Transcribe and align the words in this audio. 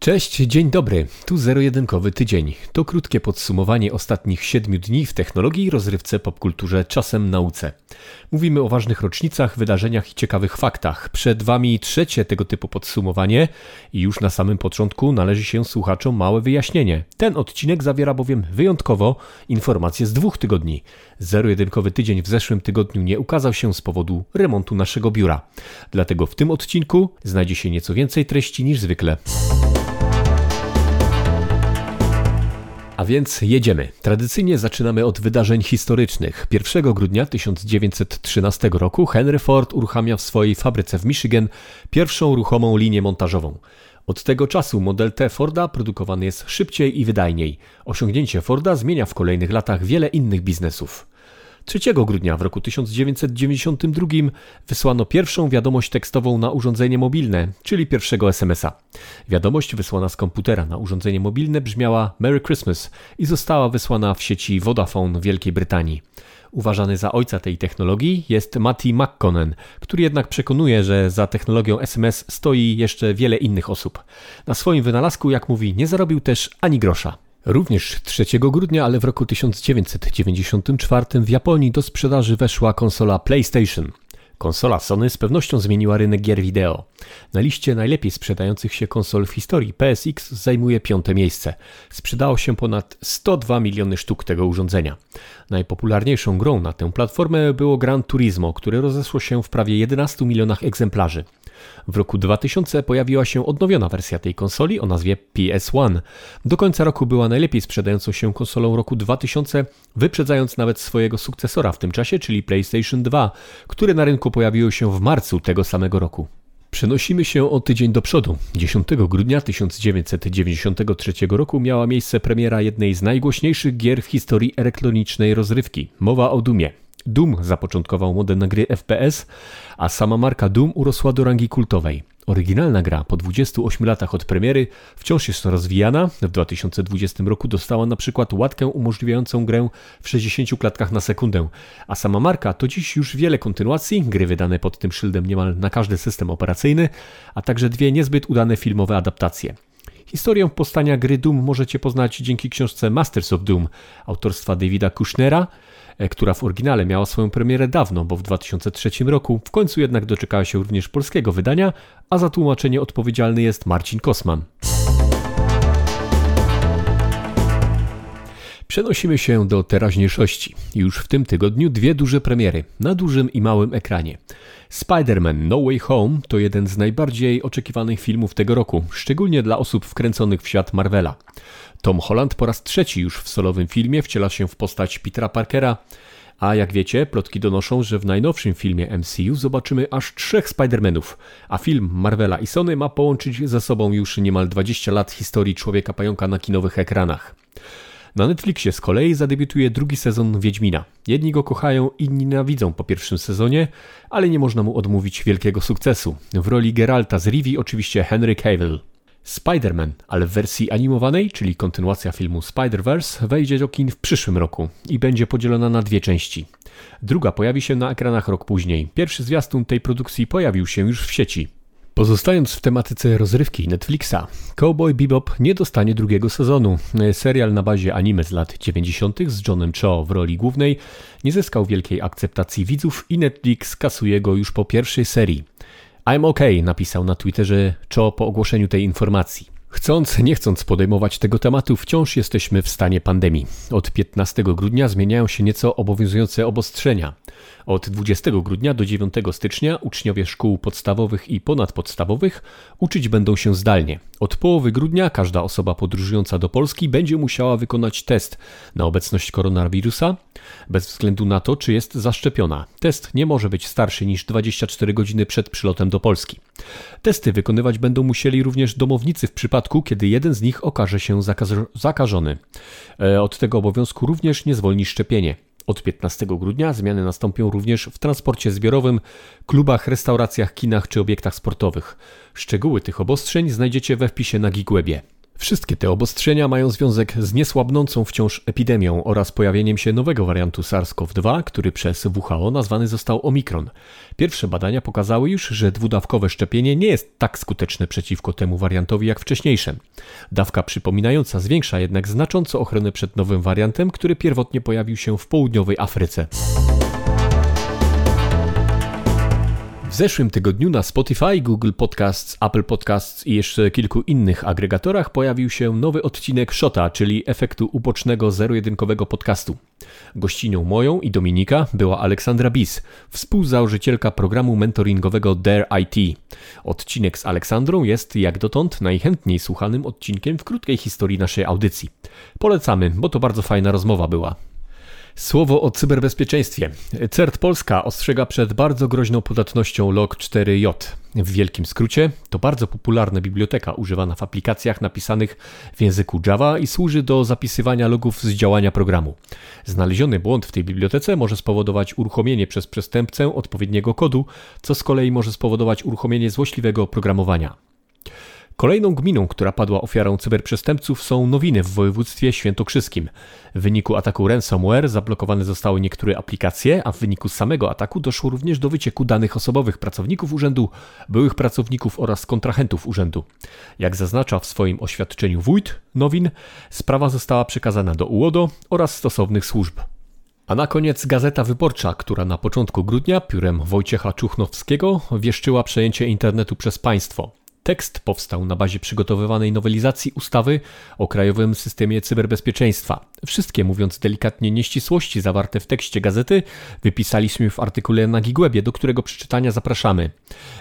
Cześć, 0.00 0.36
dzień 0.36 0.70
dobry. 0.70 1.06
Tu 1.26 1.36
zero-jedynkowy 1.36 2.12
tydzień. 2.12 2.54
To 2.72 2.84
krótkie 2.84 3.20
podsumowanie 3.20 3.92
ostatnich 3.92 4.44
siedmiu 4.44 4.78
dni 4.78 5.06
w 5.06 5.12
technologii, 5.12 5.70
rozrywce, 5.70 6.18
popkulturze, 6.18 6.84
czasem 6.84 7.30
nauce. 7.30 7.72
Mówimy 8.32 8.60
o 8.60 8.68
ważnych 8.68 9.00
rocznicach, 9.00 9.58
wydarzeniach 9.58 10.10
i 10.10 10.14
ciekawych 10.14 10.56
faktach. 10.56 11.08
Przed 11.08 11.42
Wami 11.42 11.78
trzecie 11.78 12.24
tego 12.24 12.44
typu 12.44 12.68
podsumowanie 12.68 13.48
i 13.92 14.00
już 14.00 14.20
na 14.20 14.30
samym 14.30 14.58
początku 14.58 15.12
należy 15.12 15.44
się 15.44 15.64
słuchaczom 15.64 16.16
małe 16.16 16.40
wyjaśnienie. 16.40 17.04
Ten 17.16 17.36
odcinek 17.36 17.82
zawiera 17.82 18.14
bowiem 18.14 18.46
wyjątkowo 18.52 19.16
informacje 19.48 20.06
z 20.06 20.12
dwóch 20.12 20.38
tygodni. 20.38 20.82
Zero-jedynkowy 21.18 21.90
tydzień 21.90 22.22
w 22.22 22.28
zeszłym 22.28 22.60
tygodniu 22.60 23.02
nie 23.02 23.18
ukazał 23.18 23.52
się 23.52 23.74
z 23.74 23.80
powodu 23.80 24.24
remontu 24.34 24.74
naszego 24.74 25.10
biura. 25.10 25.40
Dlatego 25.90 26.26
w 26.26 26.34
tym 26.34 26.50
odcinku 26.50 27.10
znajdzie 27.24 27.54
się 27.54 27.70
nieco 27.70 27.94
więcej 27.94 28.26
treści 28.26 28.64
niż 28.64 28.80
zwykle. 28.80 29.16
A 33.00 33.04
więc 33.04 33.42
jedziemy. 33.42 33.88
Tradycyjnie 34.02 34.58
zaczynamy 34.58 35.04
od 35.06 35.20
wydarzeń 35.20 35.62
historycznych. 35.62 36.46
1 36.50 36.94
grudnia 36.94 37.26
1913 37.26 38.70
roku 38.72 39.06
Henry 39.06 39.38
Ford 39.38 39.74
uruchamia 39.74 40.16
w 40.16 40.20
swojej 40.20 40.54
fabryce 40.54 40.98
w 40.98 41.04
Michigan 41.04 41.48
pierwszą 41.90 42.34
ruchomą 42.34 42.76
linię 42.76 43.02
montażową. 43.02 43.58
Od 44.06 44.22
tego 44.22 44.46
czasu 44.46 44.80
model 44.80 45.12
T 45.12 45.28
Forda 45.28 45.68
produkowany 45.68 46.24
jest 46.24 46.44
szybciej 46.46 47.00
i 47.00 47.04
wydajniej. 47.04 47.58
Osiągnięcie 47.84 48.40
Forda 48.40 48.76
zmienia 48.76 49.06
w 49.06 49.14
kolejnych 49.14 49.50
latach 49.50 49.84
wiele 49.84 50.06
innych 50.06 50.40
biznesów. 50.40 51.06
3 51.64 51.94
grudnia 51.94 52.36
w 52.36 52.42
roku 52.42 52.60
1992 52.60 54.06
wysłano 54.68 55.04
pierwszą 55.04 55.48
wiadomość 55.48 55.90
tekstową 55.90 56.38
na 56.38 56.50
urządzenie 56.50 56.98
mobilne, 56.98 57.48
czyli 57.62 57.86
pierwszego 57.86 58.28
SMS-a. 58.28 58.72
Wiadomość 59.28 59.76
wysłana 59.76 60.08
z 60.08 60.16
komputera 60.16 60.66
na 60.66 60.76
urządzenie 60.76 61.20
mobilne 61.20 61.60
brzmiała 61.60 62.14
Merry 62.18 62.40
Christmas 62.40 62.90
i 63.18 63.26
została 63.26 63.68
wysłana 63.68 64.14
w 64.14 64.22
sieci 64.22 64.60
Vodafone 64.60 65.20
Wielkiej 65.20 65.52
Brytanii. 65.52 66.02
Uważany 66.50 66.96
za 66.96 67.12
ojca 67.12 67.40
tej 67.40 67.58
technologii 67.58 68.24
jest 68.28 68.56
Matty 68.56 68.94
McConnell, 68.94 69.54
który 69.80 70.02
jednak 70.02 70.28
przekonuje, 70.28 70.84
że 70.84 71.10
za 71.10 71.26
technologią 71.26 71.80
SMS 71.80 72.24
stoi 72.28 72.76
jeszcze 72.76 73.14
wiele 73.14 73.36
innych 73.36 73.70
osób. 73.70 74.04
Na 74.46 74.54
swoim 74.54 74.82
wynalazku, 74.82 75.30
jak 75.30 75.48
mówi, 75.48 75.74
nie 75.74 75.86
zarobił 75.86 76.20
też 76.20 76.50
ani 76.60 76.78
grosza. 76.78 77.29
Również 77.46 78.00
3 78.04 78.24
grudnia, 78.38 78.84
ale 78.84 79.00
w 79.00 79.04
roku 79.04 79.26
1994 79.26 81.06
w 81.20 81.28
Japonii 81.28 81.70
do 81.70 81.82
sprzedaży 81.82 82.36
weszła 82.36 82.72
konsola 82.72 83.18
PlayStation. 83.18 83.92
Konsola 84.38 84.80
Sony 84.80 85.10
z 85.10 85.16
pewnością 85.16 85.58
zmieniła 85.58 85.96
rynek 85.96 86.20
gier 86.20 86.40
wideo. 86.42 86.84
Na 87.34 87.40
liście 87.40 87.74
najlepiej 87.74 88.10
sprzedających 88.10 88.74
się 88.74 88.86
konsol 88.86 89.26
w 89.26 89.30
historii 89.30 89.72
PSX 89.72 90.30
zajmuje 90.30 90.80
piąte 90.80 91.14
miejsce. 91.14 91.54
Sprzedało 91.90 92.36
się 92.36 92.56
ponad 92.56 92.96
102 93.02 93.60
miliony 93.60 93.96
sztuk 93.96 94.24
tego 94.24 94.46
urządzenia. 94.46 94.96
Najpopularniejszą 95.50 96.38
grą 96.38 96.60
na 96.60 96.72
tę 96.72 96.92
platformę 96.92 97.54
było 97.54 97.78
Gran 97.78 98.02
Turismo, 98.02 98.52
które 98.52 98.80
rozesło 98.80 99.20
się 99.20 99.42
w 99.42 99.48
prawie 99.48 99.78
11 99.78 100.24
milionach 100.24 100.62
egzemplarzy. 100.62 101.24
W 101.88 101.96
roku 101.96 102.18
2000 102.18 102.82
pojawiła 102.82 103.24
się 103.24 103.46
odnowiona 103.46 103.88
wersja 103.88 104.18
tej 104.18 104.34
konsoli 104.34 104.80
o 104.80 104.86
nazwie 104.86 105.16
PS1. 105.34 106.00
Do 106.44 106.56
końca 106.56 106.84
roku 106.84 107.06
była 107.06 107.28
najlepiej 107.28 107.60
sprzedającą 107.60 108.12
się 108.12 108.34
konsolą 108.34 108.76
roku 108.76 108.96
2000, 108.96 109.64
wyprzedzając 109.96 110.56
nawet 110.56 110.80
swojego 110.80 111.18
sukcesora 111.18 111.72
w 111.72 111.78
tym 111.78 111.92
czasie, 111.92 112.18
czyli 112.18 112.42
PlayStation 112.42 113.02
2, 113.02 113.30
które 113.66 113.94
na 113.94 114.04
rynku 114.04 114.30
pojawiło 114.30 114.70
się 114.70 114.92
w 114.92 115.00
marcu 115.00 115.40
tego 115.40 115.64
samego 115.64 115.98
roku. 115.98 116.26
Przenosimy 116.70 117.24
się 117.24 117.50
o 117.50 117.60
tydzień 117.60 117.92
do 117.92 118.02
przodu. 118.02 118.36
10 118.54 118.88
grudnia 119.08 119.40
1993 119.40 121.12
roku 121.30 121.60
miała 121.60 121.86
miejsce 121.86 122.20
premiera 122.20 122.62
jednej 122.62 122.94
z 122.94 123.02
najgłośniejszych 123.02 123.76
gier 123.76 124.02
w 124.02 124.06
historii 124.06 124.52
elektronicznej 124.56 125.34
rozrywki. 125.34 125.88
Mowa 126.00 126.30
o 126.30 126.42
Dumie. 126.42 126.72
Doom 127.06 127.36
zapoczątkował 127.40 128.14
modę 128.14 128.36
na 128.36 128.46
gry 128.46 128.66
FPS, 128.66 129.26
a 129.76 129.88
sama 129.88 130.16
marka 130.16 130.48
Doom 130.48 130.72
urosła 130.74 131.12
do 131.12 131.24
rangi 131.24 131.48
kultowej. 131.48 132.02
Oryginalna 132.26 132.82
gra 132.82 133.04
po 133.04 133.16
28 133.16 133.86
latach 133.86 134.14
od 134.14 134.24
premiery 134.24 134.66
wciąż 134.96 135.28
jest 135.28 135.44
rozwijana. 135.44 136.06
W 136.06 136.28
2020 136.28 137.24
roku 137.26 137.48
dostała 137.48 137.86
na 137.86 137.96
przykład 137.96 138.32
łatkę 138.32 138.66
umożliwiającą 138.66 139.46
grę 139.46 139.68
w 140.02 140.08
60 140.08 140.60
klatkach 140.60 140.92
na 140.92 141.00
sekundę, 141.00 141.48
a 141.88 141.94
sama 141.94 142.20
marka 142.20 142.52
to 142.52 142.68
dziś 142.68 142.96
już 142.96 143.16
wiele 143.16 143.38
kontynuacji, 143.38 144.02
gry 144.02 144.26
wydane 144.26 144.58
pod 144.58 144.78
tym 144.78 144.92
szyldem 144.92 145.26
niemal 145.26 145.56
na 145.56 145.70
każdy 145.70 145.98
system 145.98 146.30
operacyjny, 146.30 146.88
a 147.34 147.42
także 147.42 147.68
dwie 147.68 147.92
niezbyt 147.92 148.30
udane 148.30 148.56
filmowe 148.56 148.96
adaptacje. 148.96 149.54
Historię 150.06 150.48
powstania 150.48 150.96
gry 150.96 151.18
Doom 151.18 151.36
możecie 151.36 151.78
poznać 151.78 152.16
dzięki 152.16 152.50
książce 152.50 152.90
Masters 152.90 153.32
of 153.32 153.44
Doom 153.44 153.68
autorstwa 154.06 154.56
Davida 154.56 154.90
Kushnera, 154.90 155.46
która 156.08 156.34
w 156.34 156.44
oryginale 156.44 156.86
miała 156.86 157.06
swoją 157.06 157.30
premierę 157.30 157.68
dawno, 157.68 158.04
bo 158.04 158.16
w 158.16 158.22
2003 158.22 158.90
roku, 159.04 159.40
w 159.44 159.50
końcu 159.50 159.80
jednak 159.80 160.06
doczekała 160.06 160.44
się 160.44 160.58
również 160.58 160.88
polskiego 160.88 161.32
wydania, 161.32 161.72
a 162.10 162.18
za 162.18 162.30
tłumaczenie 162.30 162.80
odpowiedzialny 162.80 163.42
jest 163.42 163.66
Marcin 163.66 164.00
Kosman. 164.00 164.42
Przenosimy 168.70 169.18
się 169.18 169.48
do 169.48 169.62
teraźniejszości. 169.62 170.54
Już 170.74 170.98
w 170.98 171.08
tym 171.08 171.26
tygodniu 171.26 171.70
dwie 171.70 171.94
duże 171.94 172.20
premiery 172.20 172.64
na 172.80 172.94
dużym 172.94 173.32
i 173.32 173.40
małym 173.40 173.74
ekranie. 173.74 174.18
Spider-Man 174.70 175.34
No 175.34 175.62
Way 175.62 175.78
Home 175.78 176.18
to 176.28 176.38
jeden 176.38 176.66
z 176.66 176.78
najbardziej 176.78 177.42
oczekiwanych 177.42 178.00
filmów 178.00 178.34
tego 178.34 178.54
roku, 178.54 178.84
szczególnie 178.92 179.42
dla 179.42 179.58
osób 179.58 179.84
wkręconych 179.84 180.42
w 180.42 180.48
świat 180.48 180.72
Marvela. 180.72 181.14
Tom 181.82 182.00
Holland 182.00 182.34
po 182.34 182.46
raz 182.46 182.62
trzeci 182.62 183.00
już 183.00 183.18
w 183.18 183.28
solowym 183.28 183.68
filmie 183.68 184.02
wciela 184.02 184.28
się 184.28 184.48
w 184.48 184.56
postać 184.56 184.98
Petera 184.98 185.28
Parkera, 185.28 185.76
a 186.40 186.54
jak 186.54 186.72
wiecie, 186.72 187.06
plotki 187.06 187.40
donoszą, 187.40 187.82
że 187.82 187.98
w 187.98 188.06
najnowszym 188.06 188.54
filmie 188.54 188.98
MCU 188.98 189.34
zobaczymy 189.34 189.86
aż 189.90 190.14
trzech 190.14 190.48
Spider-Manów, 190.48 191.16
a 191.48 191.58
film 191.58 191.90
Marvela 191.92 192.38
i 192.38 192.46
Sony 192.46 192.76
ma 192.76 192.88
połączyć 192.88 193.48
ze 193.48 193.60
sobą 193.60 193.92
już 193.92 194.16
niemal 194.18 194.48
20 194.48 194.92
lat 194.92 195.12
historii 195.12 195.54
Człowieka 195.54 195.92
Pająka 195.92 196.28
na 196.28 196.38
kinowych 196.38 196.78
ekranach. 196.78 197.34
Na 198.16 198.26
Netflixie 198.26 198.72
z 198.72 198.80
kolei 198.80 199.14
zadebiutuje 199.14 199.70
drugi 199.70 199.96
sezon 199.96 200.40
Wiedźmina. 200.40 200.84
Jedni 201.06 201.32
go 201.32 201.44
kochają, 201.44 201.90
inni 201.98 202.26
nienawidzą 202.26 202.72
po 202.72 202.84
pierwszym 202.84 203.18
sezonie, 203.18 203.68
ale 204.10 204.28
nie 204.28 204.38
można 204.38 204.62
mu 204.62 204.76
odmówić 204.76 205.24
wielkiego 205.24 205.60
sukcesu. 205.60 206.16
W 206.34 206.48
roli 206.48 206.72
Geralta 206.72 207.18
z 207.18 207.26
Rivi 207.26 207.58
oczywiście 207.58 208.04
Henry 208.04 208.36
Cavill. 208.36 208.80
Spider-Man, 209.24 209.90
ale 210.08 210.26
w 210.26 210.30
wersji 210.30 210.70
animowanej, 210.70 211.30
czyli 211.30 211.56
kontynuacja 211.56 212.12
filmu 212.12 212.40
Spider-Verse, 212.40 213.26
wejdzie 213.26 213.58
do 213.58 213.68
kin 213.68 213.90
w 213.90 213.96
przyszłym 213.96 214.38
roku 214.38 214.68
i 214.88 214.98
będzie 214.98 215.26
podzielona 215.26 215.70
na 215.70 215.82
dwie 215.82 216.00
części. 216.00 216.46
Druga 217.02 217.32
pojawi 217.32 217.60
się 217.60 217.76
na 217.76 217.90
ekranach 217.90 218.28
rok 218.28 218.44
później. 218.44 218.88
Pierwszy 218.94 219.22
zwiastun 219.22 219.64
tej 219.64 219.80
produkcji 219.80 220.26
pojawił 220.26 220.66
się 220.66 220.82
już 220.82 221.06
w 221.06 221.12
sieci. 221.12 221.59
Pozostając 221.94 222.54
w 222.54 222.60
tematyce 222.60 223.18
rozrywki 223.18 223.68
Netflixa, 223.68 224.26
Cowboy 224.54 224.94
Bebop 224.94 225.30
nie 225.40 225.54
dostanie 225.54 225.94
drugiego 225.94 226.30
sezonu. 226.30 226.78
Serial 227.12 227.52
na 227.52 227.62
bazie 227.62 227.94
anime 227.94 228.24
z 228.24 228.30
lat 228.30 228.58
90. 228.58 229.18
z 229.26 229.48
Johnem 229.48 229.72
Cho 229.80 230.04
w 230.04 230.10
roli 230.10 230.36
głównej 230.36 230.78
nie 231.24 231.32
zyskał 231.32 231.66
wielkiej 231.66 232.02
akceptacji 232.02 232.64
widzów 232.64 233.06
i 233.08 233.18
Netflix 233.18 233.76
kasuje 233.76 234.20
go 234.20 234.34
już 234.34 234.52
po 234.52 234.64
pierwszej 234.64 235.04
serii. 235.04 235.44
I'm 236.06 236.26
OK, 236.26 236.40
napisał 236.62 237.04
na 237.04 237.14
Twitterze 237.14 237.74
Cho 237.94 238.12
po 238.12 238.26
ogłoszeniu 238.26 238.68
tej 238.68 238.84
informacji. 238.84 239.59
Chcąc, 239.72 240.18
nie 240.18 240.34
chcąc 240.34 240.64
podejmować 240.64 241.18
tego 241.18 241.38
tematu, 241.38 241.76
wciąż 241.76 242.16
jesteśmy 242.16 242.62
w 242.62 242.68
stanie 242.68 243.00
pandemii. 243.00 243.46
Od 243.70 243.90
15 243.90 244.42
grudnia 244.42 244.88
zmieniają 244.88 245.26
się 245.26 245.44
nieco 245.44 245.76
obowiązujące 245.76 246.46
obostrzenia. 246.46 247.14
Od 247.66 247.90
20 247.90 248.30
grudnia 248.30 248.74
do 248.74 248.84
9 248.84 249.14
stycznia 249.32 249.76
uczniowie 249.76 250.26
szkół 250.26 250.58
podstawowych 250.58 251.28
i 251.28 251.40
ponadpodstawowych 251.40 252.42
uczyć 252.78 253.08
będą 253.08 253.36
się 253.36 253.54
zdalnie. 253.54 254.00
Od 254.20 254.36
połowy 254.36 254.72
grudnia 254.72 255.10
każda 255.10 255.42
osoba 255.42 255.74
podróżująca 255.74 256.38
do 256.38 256.48
Polski 256.48 256.88
będzie 256.88 257.16
musiała 257.16 257.56
wykonać 257.56 258.02
test 258.02 258.38
na 258.74 258.84
obecność 258.84 259.30
koronawirusa, 259.30 260.16
bez 260.70 260.88
względu 260.88 261.24
na 261.24 261.40
to, 261.40 261.56
czy 261.56 261.72
jest 261.72 261.94
zaszczepiona. 261.94 262.66
Test 262.80 263.14
nie 263.14 263.26
może 263.26 263.48
być 263.48 263.66
starszy 263.66 264.06
niż 264.06 264.24
24 264.24 264.94
godziny 264.94 265.26
przed 265.26 265.50
przylotem 265.50 265.88
do 265.88 266.00
Polski. 266.00 266.40
Testy 267.02 267.32
wykonywać 267.32 267.78
będą 267.78 268.02
musieli 268.02 268.42
również 268.42 268.74
domownicy 268.74 269.26
w 269.26 269.32
przypadku, 269.32 269.82
kiedy 269.82 270.08
jeden 270.08 270.34
z 270.34 270.42
nich 270.42 270.64
okaże 270.64 271.00
się 271.00 271.20
zakażony. 271.74 272.38
E, 273.00 273.22
od 273.22 273.38
tego 273.38 273.58
obowiązku 273.58 274.06
również 274.06 274.46
nie 274.46 274.54
zwolni 274.54 274.84
szczepienie. 274.84 275.49
Od 275.70 275.82
15 275.82 276.26
grudnia 276.26 276.72
zmiany 276.72 277.04
nastąpią 277.04 277.50
również 277.50 277.88
w 277.92 277.98
transporcie 277.98 278.50
zbiorowym, 278.50 279.00
klubach, 279.46 279.88
restauracjach, 279.88 280.54
kinach 280.54 280.88
czy 280.88 281.00
obiektach 281.00 281.34
sportowych. 281.34 281.96
Szczegóły 282.34 282.80
tych 282.80 283.00
obostrzeń 283.00 283.50
znajdziecie 283.50 283.96
we 283.96 284.08
wpisie 284.08 284.38
na 284.38 284.50
Gigwebie. 284.50 285.02
Wszystkie 285.40 285.76
te 285.76 285.90
obostrzenia 285.90 286.48
mają 286.48 286.70
związek 286.70 287.12
z 287.18 287.34
niesłabnącą 287.34 288.04
wciąż 288.04 288.42
epidemią 288.46 289.04
oraz 289.04 289.32
pojawieniem 289.32 289.78
się 289.78 289.92
nowego 289.92 290.24
wariantu 290.24 290.62
SARS-CoV-2, 290.62 291.44
który 291.44 291.72
przez 291.72 292.06
WHO 292.06 292.50
nazwany 292.50 292.88
został 292.88 293.26
Omikron. 293.26 293.70
Pierwsze 294.16 294.48
badania 294.48 294.80
pokazały 294.80 295.30
już, 295.30 295.48
że 295.48 295.72
dwudawkowe 295.72 296.28
szczepienie 296.28 296.76
nie 296.76 296.86
jest 296.86 297.18
tak 297.18 297.38
skuteczne 297.38 297.86
przeciwko 297.86 298.32
temu 298.32 298.58
wariantowi 298.58 299.06
jak 299.06 299.20
wcześniejsze. 299.20 299.74
Dawka 300.32 300.62
przypominająca 300.62 301.40
zwiększa 301.40 301.80
jednak 301.80 302.08
znacząco 302.08 302.60
ochronę 302.60 302.92
przed 302.92 303.16
nowym 303.16 303.42
wariantem, 303.42 303.90
który 303.90 304.16
pierwotnie 304.16 304.60
pojawił 304.60 304.96
się 304.96 305.18
w 305.18 305.26
południowej 305.26 305.76
Afryce. 305.78 306.26
Zeszłym 310.00 310.30
tygodniu 310.30 310.70
na 310.70 310.82
Spotify, 310.82 311.40
Google 311.40 311.72
Podcasts, 311.72 312.36
Apple 312.40 312.64
Podcasts 312.64 313.26
i 313.26 313.34
jeszcze 313.34 313.70
kilku 313.70 314.00
innych 314.00 314.48
agregatorach 314.48 315.10
pojawił 315.10 315.50
się 315.50 315.76
nowy 315.76 316.02
odcinek 316.02 316.54
Shota, 316.54 316.90
czyli 316.90 317.22
efektu 317.26 317.68
ubocznego 317.72 318.30
zero-jedynkowego 318.30 319.06
podcastu. 319.06 319.56
Gościnią 320.16 320.64
moją 320.64 321.00
i 321.00 321.10
Dominika 321.10 321.66
była 321.72 321.98
Aleksandra 321.98 322.50
Bis, 322.50 322.82
współzałożycielka 323.10 324.10
programu 324.10 324.56
mentoringowego 324.56 325.34
Dare 325.34 325.66
IT. 325.82 326.18
Odcinek 326.64 327.18
z 327.18 327.26
Aleksandrą 327.26 327.82
jest 327.82 328.16
jak 328.16 328.38
dotąd 328.38 328.80
najchętniej 328.80 329.38
słuchanym 329.38 329.86
odcinkiem 329.86 330.38
w 330.38 330.44
krótkiej 330.44 330.76
historii 330.76 331.18
naszej 331.18 331.44
audycji. 331.44 331.88
Polecamy, 332.38 332.90
bo 332.90 333.08
to 333.08 333.20
bardzo 333.20 333.42
fajna 333.42 333.72
rozmowa 333.72 334.08
była. 334.08 334.49
Słowo 335.20 335.62
o 335.62 335.70
cyberbezpieczeństwie. 335.70 336.70
CERT 337.10 337.38
Polska 337.38 337.84
ostrzega 337.84 338.26
przed 338.26 338.52
bardzo 338.52 338.88
groźną 338.88 339.22
podatnością 339.22 339.92
log4j. 339.92 340.74
W 341.14 341.32
wielkim 341.32 341.66
skrócie 341.66 342.10
to 342.30 342.38
bardzo 342.38 342.66
popularna 342.66 343.20
biblioteka 343.20 343.72
używana 343.72 344.14
w 344.14 344.22
aplikacjach 344.22 344.80
napisanych 344.80 345.36
w 345.74 345.80
języku 345.80 346.20
Java 346.26 346.58
i 346.58 346.66
służy 346.66 347.02
do 347.02 347.24
zapisywania 347.24 347.88
logów 347.88 348.22
z 348.22 348.30
działania 348.30 348.72
programu. 348.72 349.14
Znaleziony 349.64 350.20
błąd 350.20 350.46
w 350.46 350.52
tej 350.52 350.64
bibliotece 350.64 351.16
może 351.16 351.36
spowodować 351.36 351.98
uruchomienie 351.98 352.46
przez 352.46 352.66
przestępcę 352.66 353.34
odpowiedniego 353.34 353.94
kodu, 353.94 354.26
co 354.62 354.74
z 354.74 354.82
kolei 354.82 355.12
może 355.12 355.32
spowodować 355.32 355.84
uruchomienie 355.84 356.30
złośliwego 356.30 356.82
oprogramowania. 356.82 357.56
Kolejną 358.56 358.94
gminą, 358.94 359.28
która 359.28 359.52
padła 359.52 359.80
ofiarą 359.80 360.16
cyberprzestępców 360.16 361.02
są 361.02 361.26
Nowiny 361.26 361.62
w 361.62 361.68
województwie 361.68 362.32
świętokrzyskim. 362.32 363.08
W 363.54 363.60
wyniku 363.60 363.96
ataku 363.96 364.28
ransomware 364.28 364.88
zablokowane 364.88 365.44
zostały 365.44 365.80
niektóre 365.80 366.18
aplikacje, 366.18 366.86
a 366.86 366.92
w 366.92 366.98
wyniku 366.98 367.28
samego 367.28 367.70
ataku 367.70 368.00
doszło 368.00 368.30
również 368.30 368.58
do 368.58 368.70
wycieku 368.70 369.04
danych 369.04 369.36
osobowych 369.36 369.78
pracowników 369.78 370.32
urzędu, 370.32 370.68
byłych 371.08 371.34
pracowników 371.34 372.00
oraz 372.00 372.26
kontrahentów 372.26 372.86
urzędu. 372.86 373.24
Jak 373.78 373.96
zaznacza 373.96 374.38
w 374.38 374.46
swoim 374.46 374.78
oświadczeniu 374.80 375.40
wójt 375.40 375.80
Nowin, 375.94 376.30
sprawa 376.70 377.08
została 377.08 377.44
przekazana 377.44 377.94
do 377.94 378.06
UODO 378.06 378.48
oraz 378.70 378.96
stosownych 378.96 379.46
służb. 379.46 379.80
A 380.46 380.54
na 380.54 380.66
koniec 380.66 381.06
Gazeta 381.06 381.44
Wyborcza, 381.44 381.94
która 381.94 382.24
na 382.24 382.38
początku 382.38 382.84
grudnia 382.84 383.20
piórem 383.20 383.60
Wojciecha 383.64 384.12
Czuchnowskiego 384.12 385.00
wieszczyła 385.12 385.64
przejęcie 385.64 386.06
internetu 386.06 386.56
przez 386.56 386.78
państwo. 386.78 387.39
Tekst 387.62 388.00
powstał 388.00 388.44
na 388.44 388.56
bazie 388.56 388.80
przygotowywanej 388.80 389.52
nowelizacji 389.52 390.12
ustawy 390.14 390.60
o 390.98 391.08
Krajowym 391.08 391.54
Systemie 391.54 392.00
Cyberbezpieczeństwa. 392.00 393.06
Wszystkie, 393.26 393.64
mówiąc 393.64 393.98
delikatnie, 393.98 394.50
nieścisłości 394.50 395.20
zawarte 395.20 395.60
w 395.60 395.66
tekście 395.66 396.00
gazety 396.00 396.42
wypisaliśmy 396.82 397.50
w 397.50 397.60
artykule 397.60 398.06
na 398.06 398.20
Gigwebie, 398.20 398.62
do 398.62 398.72
którego 398.72 399.02
przeczytania 399.02 399.50
zapraszamy. 399.50 400.10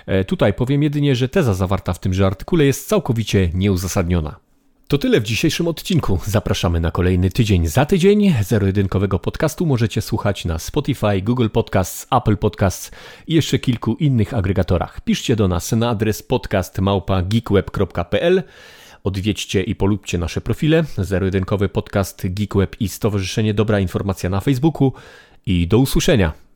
E, 0.05 0.25
tutaj 0.25 0.53
powiem 0.53 0.83
jedynie, 0.83 1.15
że 1.15 1.29
teza 1.29 1.53
zawarta 1.53 1.93
w 1.93 1.99
tymże 1.99 2.27
artykule 2.27 2.65
jest 2.65 2.87
całkowicie 2.87 3.49
nieuzasadniona. 3.53 4.48
To 4.89 4.97
tyle 4.97 5.21
w 5.21 5.23
dzisiejszym 5.23 5.67
odcinku. 5.67 6.19
Zapraszamy 6.25 6.79
na 6.79 6.91
kolejny 6.91 7.29
tydzień. 7.29 7.67
Za 7.67 7.85
tydzień 7.85 8.33
zero-jedynkowego 8.43 9.19
podcastu 9.19 9.65
możecie 9.65 10.01
słuchać 10.01 10.45
na 10.45 10.59
Spotify, 10.59 11.21
Google 11.21 11.49
Podcasts, 11.49 12.07
Apple 12.11 12.37
Podcasts 12.37 12.91
i 13.27 13.33
jeszcze 13.33 13.59
kilku 13.59 13.95
innych 13.95 14.33
agregatorach. 14.33 15.01
Piszcie 15.01 15.35
do 15.35 15.47
nas 15.47 15.71
na 15.71 15.89
adres 15.89 16.23
podcastmałpa.geekweb.pl 16.23 18.43
Odwiedźcie 19.03 19.63
i 19.63 19.75
polubcie 19.75 20.17
nasze 20.17 20.41
profile 20.41 20.83
Zero-jedynkowy 20.97 21.69
podcast 21.69 22.27
Geekweb 22.29 22.75
i 22.79 22.89
Stowarzyszenie 22.89 23.53
Dobra 23.53 23.79
Informacja 23.79 24.29
na 24.29 24.39
Facebooku 24.39 24.93
i 25.45 25.67
do 25.67 25.77
usłyszenia. 25.77 26.48